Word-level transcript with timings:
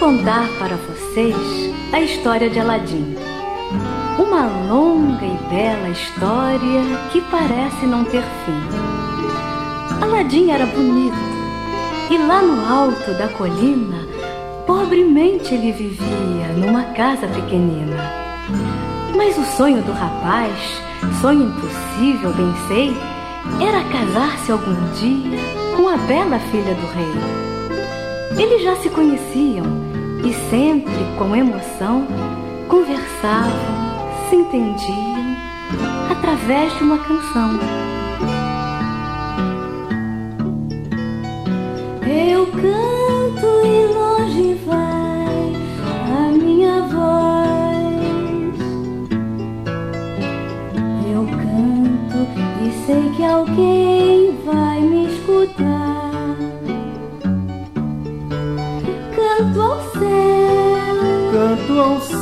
contar 0.00 0.48
para 0.58 0.76
vocês 0.76 1.36
a 1.92 2.00
história 2.00 2.48
de 2.48 2.58
Aladim. 2.58 3.14
Uma 4.18 4.46
longa 4.66 5.26
e 5.26 5.36
bela 5.50 5.90
história 5.90 6.82
que 7.12 7.20
parece 7.30 7.84
não 7.84 8.02
ter 8.04 8.22
fim. 8.22 10.02
Aladim 10.02 10.50
era 10.50 10.64
bonito 10.64 11.14
e 12.10 12.16
lá 12.16 12.40
no 12.40 12.66
alto 12.66 13.12
da 13.18 13.28
colina, 13.28 14.08
pobremente 14.66 15.54
ele 15.54 15.70
vivia 15.70 16.48
numa 16.56 16.84
casa 16.94 17.26
pequenina. 17.26 18.02
Mas 19.14 19.36
o 19.36 19.44
sonho 19.54 19.82
do 19.82 19.92
rapaz, 19.92 20.80
sonho 21.20 21.42
impossível, 21.42 22.32
bem 22.32 22.54
sei, 22.68 22.96
era 23.60 23.84
casar-se 23.84 24.50
algum 24.50 24.74
dia 24.94 25.38
com 25.76 25.86
a 25.88 25.98
bela 25.98 26.38
filha 26.50 26.74
do 26.74 26.86
rei. 26.94 28.42
Eles 28.42 28.62
já 28.62 28.74
se 28.76 28.88
conheciam 28.88 29.89
e 30.24 30.32
sempre 30.50 30.92
com 31.18 31.34
emoção 31.34 32.06
conversavam, 32.68 33.52
se 34.28 34.36
entendiam 34.36 35.36
através 36.10 36.76
de 36.76 36.84
uma 36.84 36.98
canção. 36.98 37.58
Eu 42.06 42.46
canto 42.46 43.46
e 43.64 43.86
longe 43.94 44.54
vai 44.66 45.52
a 46.16 46.32
minha 46.32 46.82
voz. 46.82 48.58
Eu 51.12 51.24
canto 51.26 52.20
e 52.64 52.86
sei 52.86 53.10
que 53.16 53.24
alguém 53.24 53.99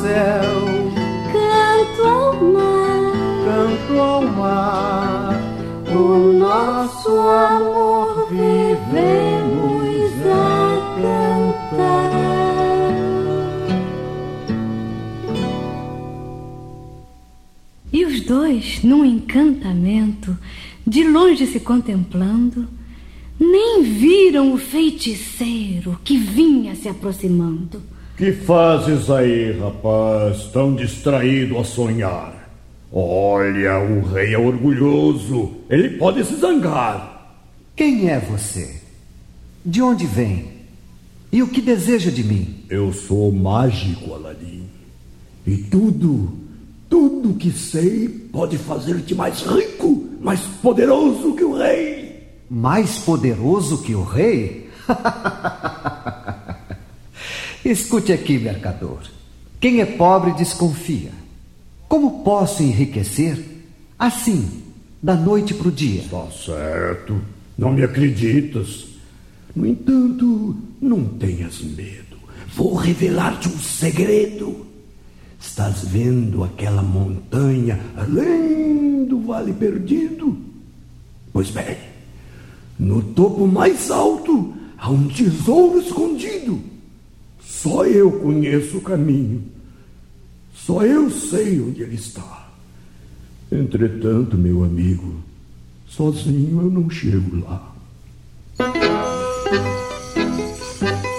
céu, 0.01 0.93
canto 1.33 2.03
ao 2.03 2.45
mar, 2.53 3.13
canto 3.45 4.01
ao 4.01 4.23
mar. 4.23 5.35
o 5.91 6.33
nosso 6.39 7.11
amor 7.11 8.29
vivemos 8.31 10.13
a 10.27 10.79
cantar. 11.01 12.09
E 17.93 18.05
os 18.05 18.21
dois, 18.21 18.83
num 18.85 19.05
encantamento, 19.05 20.37
de 20.87 21.03
longe 21.03 21.47
se 21.47 21.59
contemplando, 21.59 22.69
nem 23.41 23.83
viram 23.83 24.53
o 24.53 24.59
feiticeiro 24.59 25.99
que 26.05 26.17
vinha 26.17 26.75
se 26.77 26.89
aproximando. 26.89 27.98
Que 28.19 28.33
fazes 28.33 29.09
aí, 29.11 29.57
rapaz, 29.61 30.47
tão 30.53 30.75
distraído 30.75 31.57
a 31.57 31.63
sonhar? 31.63 32.51
Olha, 32.93 33.79
o 33.79 34.03
rei 34.13 34.35
é 34.35 34.39
orgulhoso. 34.39 35.53
Ele 35.71 35.91
pode 35.91 36.25
se 36.25 36.35
zangar. 36.35 37.37
Quem 37.77 38.11
é 38.11 38.19
você? 38.19 38.83
De 39.65 39.81
onde 39.81 40.05
vem? 40.05 40.51
E 41.31 41.45
o 41.45 41.47
que 41.47 41.61
deseja 41.61 42.11
de 42.11 42.25
mim? 42.25 42.65
Eu 42.69 42.93
sou 42.93 43.31
mágico, 43.31 44.13
Aladim. 44.13 44.65
E 45.47 45.57
tudo, 45.57 46.37
tudo 46.91 47.35
que 47.35 47.53
sei 47.53 48.09
pode 48.09 48.59
fazer-te 48.59 49.15
mais 49.15 49.43
rico, 49.43 50.09
mais 50.21 50.41
poderoso 50.61 51.37
que 51.37 51.45
o 51.45 51.57
rei. 51.57 52.27
Mais 52.51 52.99
poderoso 52.99 53.81
que 53.81 53.95
o 53.95 54.03
rei? 54.03 54.69
Escute 57.71 58.15
aqui, 58.15 58.39
mercador. 58.39 59.01
Quem 59.61 59.83
é 59.83 59.85
pobre 59.85 60.33
desconfia. 60.33 61.11
Como 61.87 62.25
posso 62.25 62.63
enriquecer? 62.63 63.45
Assim, 63.99 64.63
da 65.03 65.15
noite 65.15 65.53
para 65.53 65.69
o 65.69 65.71
dia. 65.71 66.03
Tá 66.11 66.27
certo. 66.31 67.21
Não 67.59 67.71
me 67.75 67.83
acreditas. 67.83 68.87
No 69.55 69.67
entanto, 69.67 70.57
não 70.81 71.05
tenhas 71.05 71.61
medo. 71.61 72.17
Vou 72.55 72.75
revelar-te 72.75 73.49
um 73.49 73.59
segredo. 73.59 74.67
Estás 75.39 75.85
vendo 75.85 76.43
aquela 76.43 76.83
montanha 76.83 77.79
além 77.99 79.05
do 79.05 79.21
vale 79.21 79.53
perdido? 79.53 80.39
Pois 81.35 81.51
bem, 81.51 81.77
no 82.79 83.03
topo 83.03 83.47
mais 83.47 83.91
alto 83.91 84.55
há 84.79 84.89
um 84.89 85.07
tesouro 85.09 85.83
escondido. 85.83 86.78
Só 87.63 87.85
eu 87.85 88.13
conheço 88.13 88.79
o 88.79 88.81
caminho. 88.81 89.43
Só 90.55 90.85
eu 90.85 91.11
sei 91.11 91.61
onde 91.61 91.83
ele 91.83 91.97
está. 91.97 92.49
Entretanto, 93.51 94.37
meu 94.37 94.63
amigo, 94.63 95.17
sozinho 95.89 96.61
eu 96.63 96.71
não 96.71 96.89
chego 96.89 97.45
lá. 97.45 97.75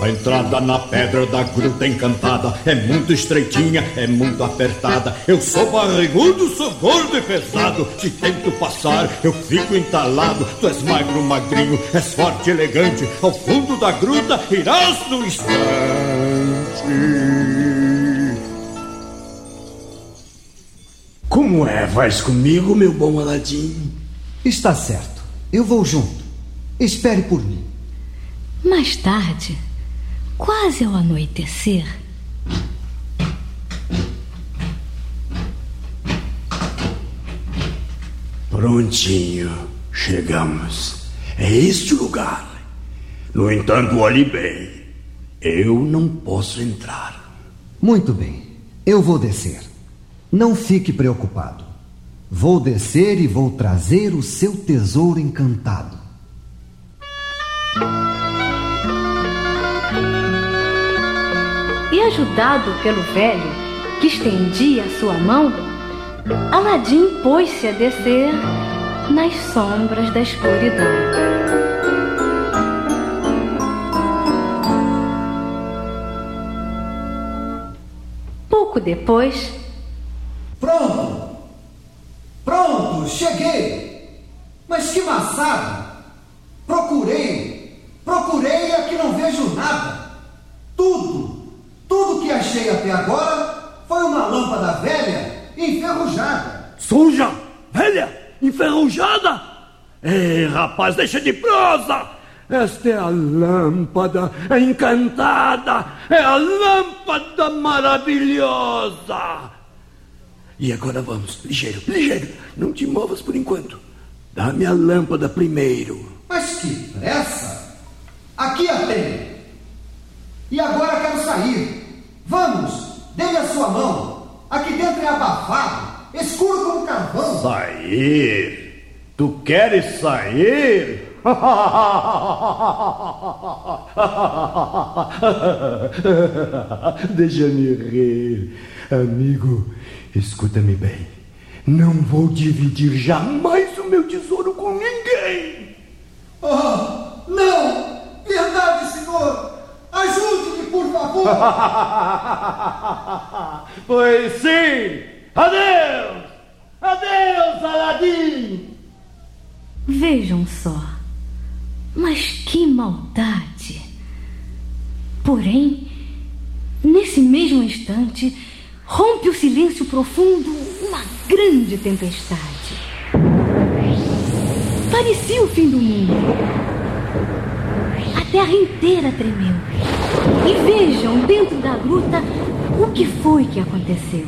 A 0.02 0.10
entrada 0.10 0.62
na 0.62 0.80
pedra 0.80 1.26
da 1.26 1.44
gruta 1.44 1.86
encantada 1.86 2.58
é 2.66 2.74
muito 2.74 3.12
estreitinha, 3.12 3.84
é 3.98 4.08
muito 4.08 4.42
apertada. 4.42 5.14
Eu 5.28 5.42
sou 5.42 5.70
barrigudo, 5.70 6.48
sou 6.56 6.72
gordo 6.76 7.18
e 7.18 7.22
pesado. 7.22 7.86
Se 7.98 8.10
tento 8.12 8.50
passar, 8.54 9.10
eu 9.26 9.34
fico 9.34 9.76
entalado. 9.76 10.48
Tu 10.62 10.68
és 10.70 10.82
magro, 10.84 11.22
magrinho, 11.22 11.78
és 11.94 12.14
forte 12.14 12.50
elegante. 12.50 13.06
Ao 13.22 13.34
fundo 13.34 13.78
da 13.78 13.92
gruta 13.92 14.42
irás 14.50 15.10
no 15.10 15.26
instante. 15.26 16.09
Como 21.28 21.68
é? 21.68 21.86
Vais 21.86 22.22
comigo, 22.22 22.76
meu 22.76 22.94
bom 22.94 23.20
Aladim? 23.20 23.92
Está 24.44 24.74
certo. 24.74 25.22
Eu 25.52 25.64
vou 25.64 25.84
junto. 25.84 26.24
Espere 26.80 27.24
por 27.24 27.44
mim. 27.44 27.64
Mais 28.64 28.96
tarde, 28.98 29.58
quase 30.38 30.84
ao 30.84 30.96
anoitecer, 30.96 31.86
Prontinho, 38.60 39.70
chegamos. 39.94 41.04
É 41.38 41.50
este 41.50 41.94
o 41.94 42.04
lugar. 42.04 42.62
No 43.34 43.50
entanto, 43.50 43.98
olhe 43.98 44.26
bem. 44.26 44.79
Eu 45.42 45.80
não 45.80 46.08
posso 46.08 46.62
entrar. 46.62 47.34
Muito 47.82 48.14
bem. 48.14 48.44
Eu 48.86 49.02
vou 49.02 49.18
descer. 49.18 49.62
Não 50.32 50.56
fique 50.56 50.92
preocupado. 50.92 51.64
Vou 52.30 52.60
descer 52.60 53.20
e 53.20 53.28
vou 53.28 53.52
trazer 53.52 54.14
o 54.14 54.22
seu 54.22 54.56
tesouro 54.56 55.20
encantado. 55.20 56.00
e 61.92 62.02
ajudado 62.02 62.72
pelo 62.82 63.02
velho, 63.14 63.52
que 64.00 64.08
estendia 64.08 64.84
a 64.84 65.00
sua 65.00 65.14
mão, 65.16 65.52
Aladim 66.52 67.22
pôs-se 67.24 67.68
a 67.68 67.72
descer 67.72 68.32
nas 69.10 69.34
sombras 69.52 70.14
da 70.14 70.22
escuridão. 70.22 71.69
Pouco 78.70 78.80
depois, 78.82 79.52
Pronto! 80.60 81.38
Pronto, 82.46 83.10
cheguei! 83.10 84.22
Mas 84.68 84.92
que 84.92 85.02
maçada! 85.02 85.88
Procurei, 86.68 87.84
procurei 88.06 88.68
e 88.68 88.72
aqui 88.74 88.96
não 88.96 89.14
vejo 89.14 89.56
nada. 89.56 90.12
Tudo, 90.78 91.52
tudo 91.88 92.22
que 92.22 92.32
achei 92.32 92.70
até 92.70 92.92
agora 92.92 93.82
foi 93.88 94.04
uma 94.04 94.28
lâmpada 94.28 94.74
velha 94.82 95.50
enferrujada. 95.58 96.76
Suja, 96.78 97.32
velha, 97.72 98.34
enferrujada. 98.40 99.42
Ei, 100.04 100.46
rapaz, 100.46 100.96
deixa 100.96 101.20
de 101.20 101.34
prosa. 101.34 102.08
Esta 102.50 102.90
é 102.90 102.98
a 102.98 103.10
lâmpada 103.10 104.32
encantada, 104.60 105.86
é 106.10 106.18
a 106.18 106.36
lâmpada 106.36 107.50
maravilhosa. 107.52 109.52
E 110.58 110.74
agora 110.74 111.02
vamos, 111.02 111.42
ligeiro, 111.46 111.80
ligeiro, 111.88 112.28
não 112.58 112.74
te 112.74 112.88
movas 112.88 113.22
por 113.22 113.36
enquanto. 113.36 113.80
Dá-me 114.34 114.66
a 114.66 114.72
lâmpada 114.72 115.30
primeiro. 115.30 116.12
Mas 116.28 116.60
que 116.60 116.74
pressa! 117.00 117.78
Aqui 118.36 118.68
a 118.68 118.80
tenho. 118.88 119.30
E 120.50 120.60
agora 120.60 121.02
quero 121.02 121.24
sair. 121.24 122.04
Vamos, 122.26 123.04
dê-me 123.16 123.38
a 123.38 123.48
sua 123.48 123.70
mão. 123.70 124.28
Aqui 124.50 124.74
dentro 124.74 125.04
é 125.04 125.08
abafado, 125.08 126.08
escuro 126.16 126.66
como 126.66 126.88
carvão. 126.88 127.44
Sair? 127.44 129.14
Tu 129.16 129.40
queres 129.46 130.00
sair? 130.00 131.09
Deixa-me 137.10 137.74
rir. 137.76 138.58
Amigo, 138.92 139.74
escuta-me 140.16 140.76
bem. 140.76 141.08
Não 141.68 141.92
vou 141.94 142.30
dividir 142.30 142.96
jamais 142.98 143.78
o 143.78 143.84
meu 143.90 144.08
tesouro 144.08 144.54
com 144.54 144.72
ninguém. 144.72 145.76
Oh, 146.42 147.26
não! 147.28 148.00
Verdade, 148.26 148.90
senhor! 148.92 149.52
Ajude-me, 149.92 150.68
por 150.72 150.90
favor! 150.92 151.28
pois 153.86 154.32
sim! 154.42 155.04
Adeus! 155.36 156.24
Adeus, 156.82 157.64
Aladim! 157.64 158.78
Vejam 159.86 160.48
só. 160.48 160.99
Mas 161.96 162.44
que 162.46 162.66
maldade! 162.68 163.82
Porém, 165.24 165.88
nesse 166.84 167.20
mesmo 167.20 167.64
instante, 167.64 168.36
rompe 168.86 169.30
o 169.30 169.34
silêncio 169.34 169.86
profundo 169.86 170.50
uma 170.88 171.04
grande 171.28 171.78
tempestade. 171.78 172.90
Parecia 174.92 175.44
o 175.44 175.48
fim 175.48 175.70
do 175.70 175.78
mundo. 175.78 176.14
A 178.16 178.32
terra 178.32 178.54
inteira 178.54 179.12
tremeu. 179.12 179.56
E 180.48 180.54
vejam 180.66 181.20
dentro 181.26 181.58
da 181.58 181.78
gruta 181.78 182.22
o 182.82 182.92
que 182.92 183.06
foi 183.06 183.46
que 183.46 183.60
aconteceu. 183.60 184.26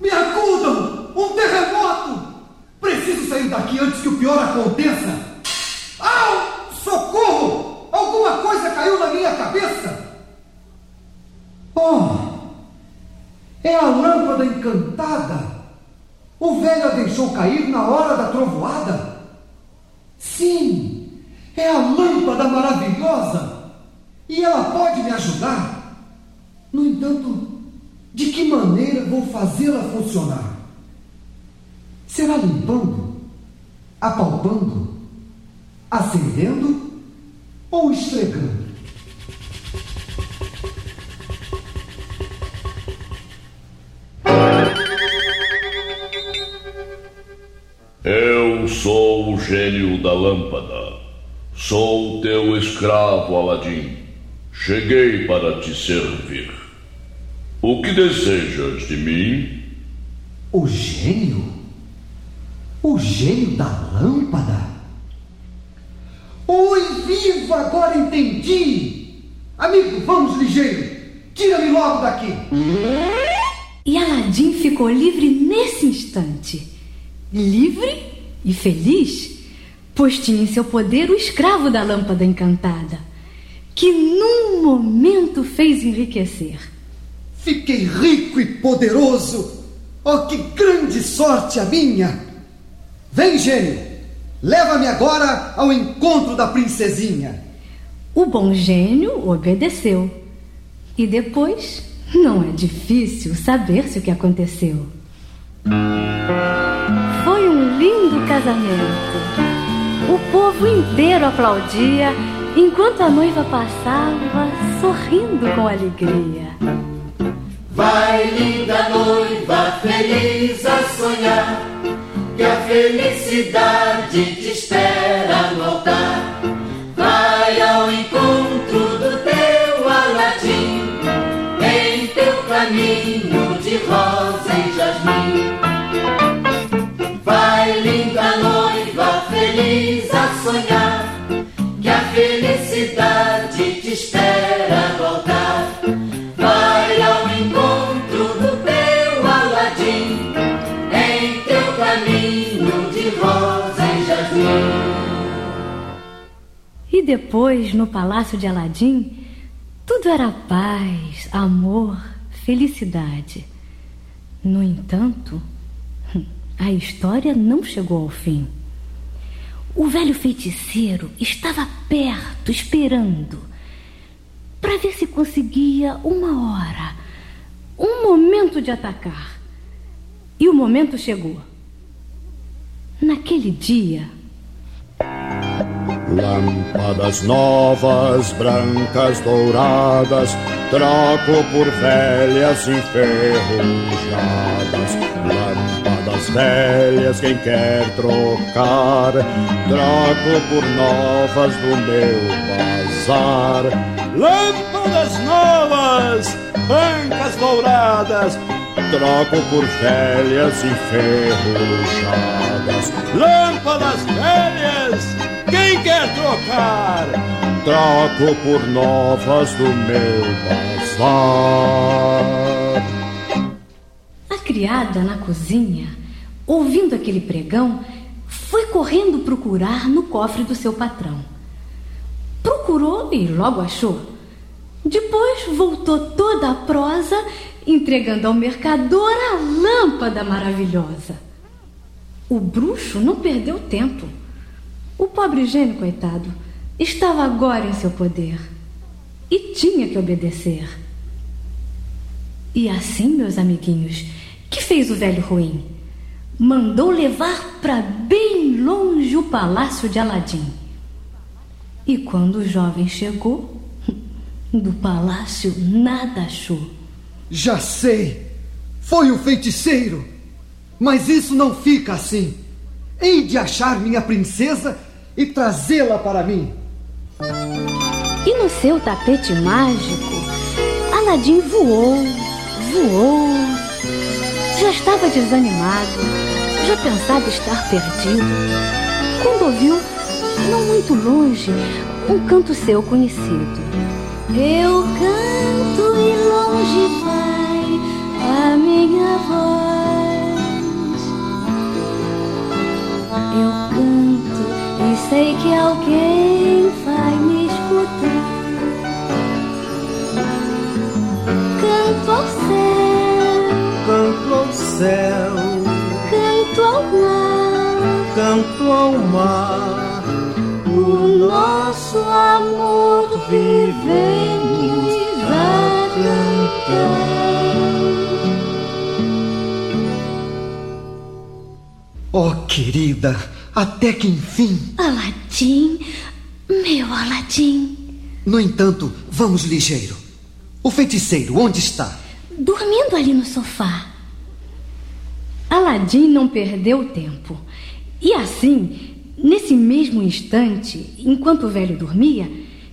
Me 0.00 0.10
acudam! 0.10 1.12
Um 1.16 1.28
terremoto! 1.34 2.34
Preciso 2.80 3.28
sair 3.28 3.48
daqui 3.48 3.78
antes 3.78 4.00
que 4.00 4.08
o 4.08 4.18
pior 4.18 4.38
aconteça! 4.38 5.40
Au! 5.98 6.72
Socorro! 6.72 7.88
Alguma 7.92 8.38
coisa 8.38 8.70
caiu 8.70 8.98
na 8.98 9.08
minha 9.08 9.34
cabeça! 9.34 10.16
Oh! 11.74 12.10
É 13.62 13.74
a 13.74 13.82
lâmpada 13.82 14.44
encantada! 14.44 15.60
O 16.38 16.60
velho 16.60 16.86
a 16.86 16.94
deixou 16.94 17.30
cair 17.34 17.68
na 17.68 17.86
hora 17.86 18.16
da 18.16 18.29
trovoada? 18.40 19.20
Sim! 20.18 21.08
É 21.56 21.68
a 21.68 21.78
lâmpada 21.78 22.48
maravilhosa! 22.48 23.72
E 24.28 24.42
ela 24.42 24.64
pode 24.70 25.02
me 25.02 25.10
ajudar! 25.10 25.96
No 26.72 26.86
entanto, 26.86 27.48
de 28.14 28.26
que 28.26 28.48
maneira 28.48 29.04
vou 29.06 29.26
fazê-la 29.26 29.82
funcionar? 29.84 30.56
Será 32.06 32.36
limpando? 32.36 33.16
Apalpando? 34.00 34.94
Acendendo? 35.90 36.90
Ou 37.70 37.92
esfregando? 37.92 38.59
Gênio 49.40 50.02
da 50.02 50.12
lâmpada. 50.12 51.00
Sou 51.56 52.20
teu 52.20 52.56
escravo, 52.56 53.36
Aladim. 53.36 53.96
Cheguei 54.52 55.26
para 55.26 55.60
te 55.60 55.74
servir. 55.74 56.50
O 57.62 57.82
que 57.82 57.92
desejas 57.92 58.86
de 58.86 58.96
mim? 58.96 59.62
O 60.52 60.66
gênio? 60.66 61.44
O 62.82 62.98
gênio 62.98 63.56
da 63.56 63.68
lâmpada? 63.92 64.70
Oi, 66.46 66.80
vivo! 67.06 67.54
Agora 67.54 67.98
entendi! 67.98 69.24
Amigo, 69.58 70.00
vamos 70.00 70.38
ligeiro! 70.38 70.96
Tira-me 71.34 71.70
logo 71.70 72.02
daqui! 72.02 72.32
E 73.84 73.96
Aladim 73.96 74.54
ficou 74.54 74.90
livre 74.90 75.28
nesse 75.28 75.86
instante. 75.86 76.66
Livre 77.32 78.19
e 78.44 78.52
feliz, 78.54 79.38
pois 79.94 80.18
tinha 80.18 80.42
em 80.42 80.46
seu 80.46 80.64
poder 80.64 81.10
o 81.10 81.14
escravo 81.14 81.70
da 81.70 81.82
lâmpada 81.82 82.24
encantada, 82.24 82.98
que 83.74 83.92
num 83.92 84.62
momento 84.62 85.44
fez 85.44 85.82
enriquecer. 85.82 86.58
Fiquei 87.38 87.84
rico 87.84 88.40
e 88.40 88.46
poderoso. 88.46 89.60
Oh, 90.04 90.26
que 90.26 90.36
grande 90.36 91.02
sorte 91.02 91.60
a 91.60 91.64
minha! 91.64 92.18
Vem, 93.12 93.38
gênio, 93.38 93.78
leva-me 94.42 94.86
agora 94.86 95.54
ao 95.56 95.72
encontro 95.72 96.36
da 96.36 96.46
princesinha. 96.46 97.42
O 98.14 98.26
bom 98.26 98.54
gênio 98.54 99.28
obedeceu. 99.28 100.10
E 100.96 101.06
depois, 101.06 101.82
não 102.14 102.42
é 102.42 102.52
difícil 102.52 103.34
saber-se 103.34 103.98
o 103.98 104.02
que 104.02 104.10
aconteceu. 104.10 104.86
Foi 107.24 107.48
um 107.48 107.78
lindo 107.78 108.26
casamento. 108.26 109.20
O 110.08 110.18
povo 110.32 110.66
inteiro 110.66 111.26
aplaudia 111.26 112.12
enquanto 112.56 113.02
a 113.02 113.08
noiva 113.08 113.44
passava 113.44 114.48
sorrindo 114.80 115.46
com 115.54 115.68
alegria. 115.68 116.50
Vai, 117.72 118.24
linda 118.30 118.88
noiva, 118.88 119.78
feliz 119.80 120.66
a 120.66 120.82
sonhar, 120.96 121.62
que 122.36 122.42
a 122.42 122.56
felicidade 122.62 124.34
te 124.34 124.50
espera 124.50 125.52
no 125.56 125.64
altar. 125.64 126.40
Vai 126.96 127.60
ao 127.62 127.90
encontro 127.90 128.98
do 128.98 129.18
teu 129.24 129.88
Aladim, 129.88 130.82
em 131.62 132.06
teu 132.08 132.42
caminho 132.48 133.58
de 133.62 133.76
rosa 133.86 134.52
e 134.52 134.69
feliz 139.80 140.14
a 140.14 140.28
sonhar, 140.42 141.26
que 141.80 141.88
a 141.88 142.00
felicidade 142.12 143.80
te 143.80 143.92
espera 143.92 144.98
no 144.98 145.06
altar. 145.06 145.80
Vai 146.36 147.02
ao 147.02 147.22
encontro 147.40 148.24
do 148.40 148.50
teu 148.62 149.26
Aladim, 149.26 150.34
em 150.92 151.40
teu 151.44 151.66
caminho 151.78 152.90
de 152.92 153.08
rosa 153.20 153.84
e 153.86 154.06
jasmim. 154.06 154.68
E 156.92 157.02
depois, 157.02 157.72
no 157.72 157.86
palácio 157.86 158.36
de 158.36 158.46
Aladim, 158.46 159.24
tudo 159.86 160.10
era 160.10 160.30
paz, 160.30 161.26
amor, 161.32 161.98
felicidade. 162.30 163.46
No 164.44 164.62
entanto, 164.62 165.40
a 166.58 166.70
história 166.70 167.34
não 167.34 167.62
chegou 167.62 168.02
ao 168.02 168.10
fim. 168.10 168.59
O 169.74 169.86
velho 169.86 170.14
feiticeiro 170.14 171.10
estava 171.18 171.66
perto, 171.88 172.50
esperando, 172.50 173.38
para 174.60 174.76
ver 174.78 174.92
se 174.92 175.06
conseguia 175.06 175.94
uma 176.04 176.58
hora, 176.58 176.94
um 177.78 178.02
momento 178.02 178.60
de 178.60 178.70
atacar. 178.70 179.38
E 180.38 180.48
o 180.48 180.54
momento 180.54 180.98
chegou. 180.98 181.40
Naquele 183.00 183.50
dia, 183.50 184.08
Lâmpadas 186.10 187.22
novas, 187.22 188.32
brancas, 188.32 189.20
douradas, 189.20 190.36
troco 190.70 191.44
por 191.52 191.70
velhas 191.70 192.66
enferrujadas. 192.68 194.99
Velhas, 196.28 197.20
quem 197.20 197.36
quer 197.38 197.88
trocar, 197.96 199.12
troco 199.12 200.40
por 200.48 200.64
novas 200.76 201.54
do 201.56 201.76
meu 201.86 202.20
bazar. 202.46 203.64
Lâmpadas 204.14 205.18
novas, 205.24 206.36
brancas, 206.68 207.34
douradas, 207.36 208.38
troco 208.90 209.40
por 209.50 209.64
velhas 209.82 210.62
enferrujadas. 210.64 212.92
Lâmpadas 213.14 214.04
velhas, 214.04 215.16
quem 215.50 215.82
quer 215.82 216.06
trocar? 216.14 217.06
Troco 217.64 218.34
por 218.44 218.60
novas 218.68 219.52
do 219.54 219.64
meu 219.64 220.24
bazar. 220.48 222.20
a 224.30 224.38
criada 224.38 225.00
na 225.00 225.18
cozinha, 225.18 225.88
ouvindo 226.50 226.96
aquele 226.96 227.20
pregão, 227.20 227.84
foi 228.26 228.66
correndo 228.66 229.20
procurar 229.20 229.88
no 229.88 230.02
cofre 230.04 230.42
do 230.42 230.54
seu 230.54 230.72
patrão. 230.72 231.24
Procurou 232.42 233.12
e 233.12 233.28
logo 233.28 233.60
achou. 233.60 234.00
Depois 234.84 235.56
voltou 235.56 236.10
toda 236.10 236.50
a 236.50 236.54
prosa, 236.54 237.16
entregando 237.64 238.26
ao 238.26 238.34
mercador 238.34 239.12
a 239.12 239.36
lâmpada 239.36 240.24
maravilhosa. 240.24 241.20
O 242.28 242.40
bruxo 242.40 242.98
não 242.98 243.16
perdeu 243.16 243.60
tempo. 243.60 244.08
O 244.98 245.06
pobre 245.06 245.46
gênio, 245.46 245.76
coitado, 245.76 246.32
estava 246.78 247.22
agora 247.22 247.66
em 247.66 247.74
seu 247.74 247.92
poder 247.92 248.40
e 249.30 249.54
tinha 249.54 249.88
que 249.88 249.98
obedecer. 249.98 250.68
E 252.52 252.68
assim, 252.68 253.08
meus 253.08 253.38
amiguinhos, 253.38 254.04
que 254.50 254.60
fez 254.60 254.90
o 254.90 254.96
velho 254.96 255.22
ruim? 255.22 255.79
Mandou 256.42 256.90
levar 256.90 257.58
para 257.60 257.82
bem 257.82 258.56
longe 258.62 259.14
o 259.14 259.24
palácio 259.24 259.90
de 259.90 259.98
Aladim. 259.98 260.42
E 261.86 261.98
quando 261.98 262.36
o 262.36 262.48
jovem 262.48 262.88
chegou, 262.88 263.60
do 264.50 264.72
palácio 264.72 265.54
nada 265.58 266.22
achou. 266.22 266.70
Já 267.30 267.58
sei! 267.58 268.26
Foi 268.80 269.10
o 269.10 269.18
feiticeiro! 269.18 270.02
Mas 270.78 271.10
isso 271.10 271.34
não 271.34 271.54
fica 271.54 271.92
assim. 271.92 272.34
Hei 272.98 273.26
de 273.26 273.36
achar 273.36 273.78
minha 273.78 274.00
princesa 274.00 274.78
e 275.14 275.26
trazê-la 275.26 275.98
para 275.98 276.22
mim. 276.22 276.54
E 278.26 278.42
no 278.42 278.48
seu 278.48 278.80
tapete 278.80 279.34
mágico, 279.34 280.14
Aladim 280.90 281.42
voou, 281.42 281.96
voou. 282.72 283.28
Já 284.58 284.70
estava 284.70 285.08
desanimado, 285.10 286.19
já 286.66 286.76
pensava 286.76 287.28
estar 287.28 287.68
perdido, 287.70 288.24
quando 289.22 289.46
ouviu, 289.46 289.78
não 290.50 290.64
muito 290.66 290.94
longe, 290.94 291.50
um 292.08 292.18
canto 292.26 292.54
seu 292.54 292.82
conhecido. 292.82 293.60
Eu 294.30 294.82
canto 294.82 295.82
e 295.96 296.14
longe 296.28 296.86
vai 297.04 297.80
a 298.22 298.56
minha 298.56 299.18
voz. 299.28 299.70
Eu 303.34 303.50
canto 303.70 304.42
e 304.84 304.96
sei 305.08 305.28
que 305.36 305.50
alguém 305.54 306.70
vai 306.84 307.14
me 307.16 307.46
escutar. 307.46 308.30
Canto 311.60 312.10
ao 312.10 312.24
céu, 312.26 313.42
canto 313.86 314.34
ao 314.34 314.48
céu, 314.52 315.39
canto 318.20 318.70
ao 318.70 318.98
mar. 318.98 320.04
O 320.66 321.08
nosso 321.16 321.96
amor 321.98 323.08
vivemos 323.30 324.92
a 325.24 325.88
cantar. 325.94 327.00
Oh, 332.12 332.34
querida, 332.46 333.18
até 333.54 333.94
que 333.94 334.08
enfim. 334.08 334.74
Aladim, 334.76 335.78
meu 336.50 336.92
Aladim. 336.92 337.78
No 338.26 338.38
entanto, 338.38 338.92
vamos 339.10 339.44
ligeiro. 339.44 339.96
O 340.62 340.70
feiticeiro, 340.70 341.38
onde 341.38 341.58
está? 341.58 341.98
Dormindo 342.38 342.96
ali 342.96 343.14
no 343.14 343.24
sofá. 343.24 343.86
Aladim 345.48 346.06
não 346.06 346.28
perdeu 346.28 346.84
tempo. 346.90 347.38
E 348.00 348.14
assim, 348.14 348.96
nesse 349.16 349.54
mesmo 349.54 350.02
instante, 350.02 350.94
enquanto 350.98 351.44
o 351.44 351.50
velho 351.50 351.76
dormia, 351.76 352.30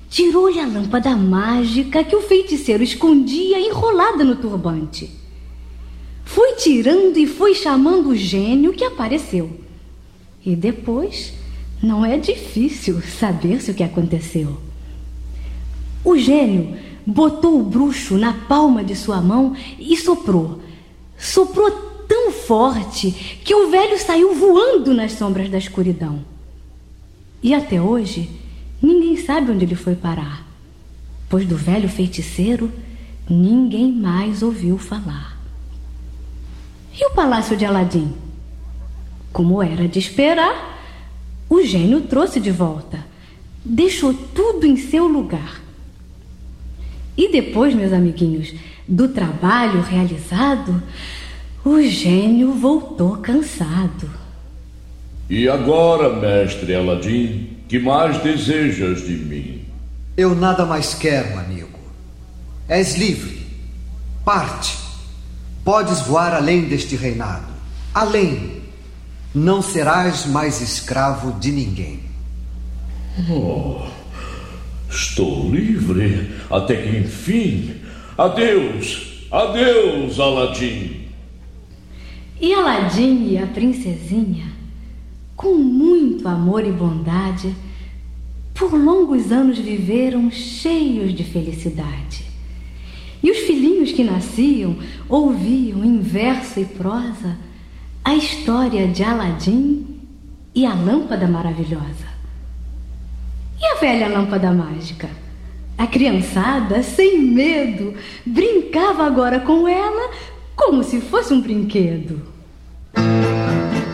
tirou-lhe 0.09 0.59
a 0.59 0.65
lâmpada 0.65 1.15
mágica 1.15 2.03
que 2.03 2.15
o 2.15 2.21
feiticeiro 2.21 2.83
escondia 2.83 3.59
enrolada 3.59 4.23
no 4.23 4.35
turbante. 4.35 5.09
Foi 6.23 6.53
tirando 6.53 7.17
e 7.17 7.27
foi 7.27 7.53
chamando 7.53 8.09
o 8.09 8.15
gênio 8.15 8.73
que 8.73 8.83
apareceu. 8.83 9.49
E 10.45 10.55
depois, 10.55 11.33
não 11.81 12.05
é 12.05 12.17
difícil 12.17 13.01
saber-se 13.01 13.71
o 13.71 13.73
que 13.73 13.83
aconteceu. 13.83 14.57
O 16.03 16.17
gênio 16.17 16.77
botou 17.05 17.59
o 17.59 17.63
bruxo 17.63 18.17
na 18.17 18.33
palma 18.33 18.83
de 18.83 18.95
sua 18.95 19.21
mão 19.21 19.55
e 19.79 19.95
soprou. 19.97 20.59
Soprou 21.17 21.71
tão 22.07 22.31
forte 22.31 23.11
que 23.43 23.53
o 23.53 23.69
velho 23.69 23.99
saiu 23.99 24.33
voando 24.33 24.93
nas 24.93 25.13
sombras 25.13 25.49
da 25.49 25.57
escuridão. 25.57 26.23
E 27.41 27.53
até 27.53 27.81
hoje, 27.81 28.29
ninguém 28.81 29.17
sabe 29.17 29.51
onde 29.51 29.65
ele 29.65 29.75
foi 29.75 29.95
parar, 29.95 30.45
pois 31.29 31.45
do 31.45 31.55
velho 31.55 31.89
feiticeiro 31.89 32.71
ninguém 33.29 33.91
mais 33.91 34.41
ouviu 34.41 34.77
falar. 34.77 35.37
E 36.99 37.05
o 37.05 37.11
palácio 37.11 37.55
de 37.55 37.65
Aladim? 37.65 38.13
Como 39.31 39.61
era 39.61 39.87
de 39.87 39.99
esperar, 39.99 40.79
o 41.49 41.61
gênio 41.61 42.01
trouxe 42.01 42.39
de 42.39 42.51
volta, 42.51 43.05
deixou 43.63 44.13
tudo 44.13 44.65
em 44.65 44.77
seu 44.77 45.07
lugar. 45.07 45.61
E 47.15 47.31
depois, 47.31 47.73
meus 47.73 47.93
amiguinhos, 47.93 48.53
do 48.87 49.09
trabalho 49.09 49.81
realizado, 49.81 50.81
o 51.69 51.81
gênio 51.83 52.53
voltou 52.53 53.17
cansado. 53.17 54.09
E 55.29 55.49
agora, 55.49 56.15
mestre 56.15 56.73
Aladim, 56.73 57.57
que 57.67 57.77
mais 57.77 58.17
desejas 58.23 59.05
de 59.05 59.13
mim? 59.13 59.61
Eu 60.15 60.33
nada 60.33 60.65
mais 60.65 60.93
quero, 60.93 61.37
amigo. 61.37 61.77
És 62.69 62.95
livre. 62.95 63.45
Parte. 64.23 64.77
Podes 65.63 66.01
voar 66.01 66.33
além 66.33 66.63
deste 66.63 66.95
reinado. 66.95 67.47
Além. 67.93 68.61
Não 69.35 69.61
serás 69.61 70.25
mais 70.25 70.61
escravo 70.61 71.37
de 71.39 71.51
ninguém. 71.51 71.99
Oh, 73.29 73.85
estou 74.89 75.49
livre 75.51 76.31
até 76.49 76.75
que 76.75 76.97
enfim. 76.97 77.75
Adeus, 78.17 79.27
adeus, 79.31 80.19
Aladim. 80.19 81.06
E 82.39 82.53
Aladim 82.53 83.29
e 83.31 83.37
a 83.37 83.47
princesinha, 83.47 84.45
com 85.35 85.55
muito 85.55 86.27
amor 86.27 86.65
e 86.65 86.71
bondade, 86.71 87.55
por 88.53 88.73
longos 88.73 89.31
anos 89.31 89.57
viveram 89.57 90.29
cheios 90.29 91.13
de 91.13 91.23
felicidade. 91.23 92.25
E 93.23 93.31
os 93.31 93.37
filhinhos 93.39 93.91
que 93.91 94.03
nasciam 94.03 94.77
ouviam 95.09 95.83
em 95.83 95.99
verso 95.99 96.59
e 96.59 96.65
prosa 96.65 97.37
a 98.03 98.15
história 98.15 98.87
de 98.87 99.03
Aladim 99.03 99.99
e 100.53 100.65
a 100.65 100.73
lâmpada 100.73 101.27
maravilhosa. 101.27 102.07
E 103.59 103.65
a 103.65 103.75
velha 103.79 104.07
lâmpada 104.07 104.51
mágica? 104.51 105.09
A 105.75 105.85
criançada, 105.85 106.81
sem 106.83 107.19
medo, 107.19 107.93
brincava 108.25 109.05
agora 109.05 109.39
com 109.39 109.67
ela 109.67 110.11
como 110.57 110.83
se 110.83 110.99
fosse 110.99 111.33
um 111.33 111.39
brinquedo. 111.39 112.21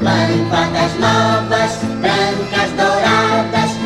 Lâmpadas 0.02 0.94
novas, 1.00 1.78
brancas, 2.02 2.72
douradas 2.72 3.83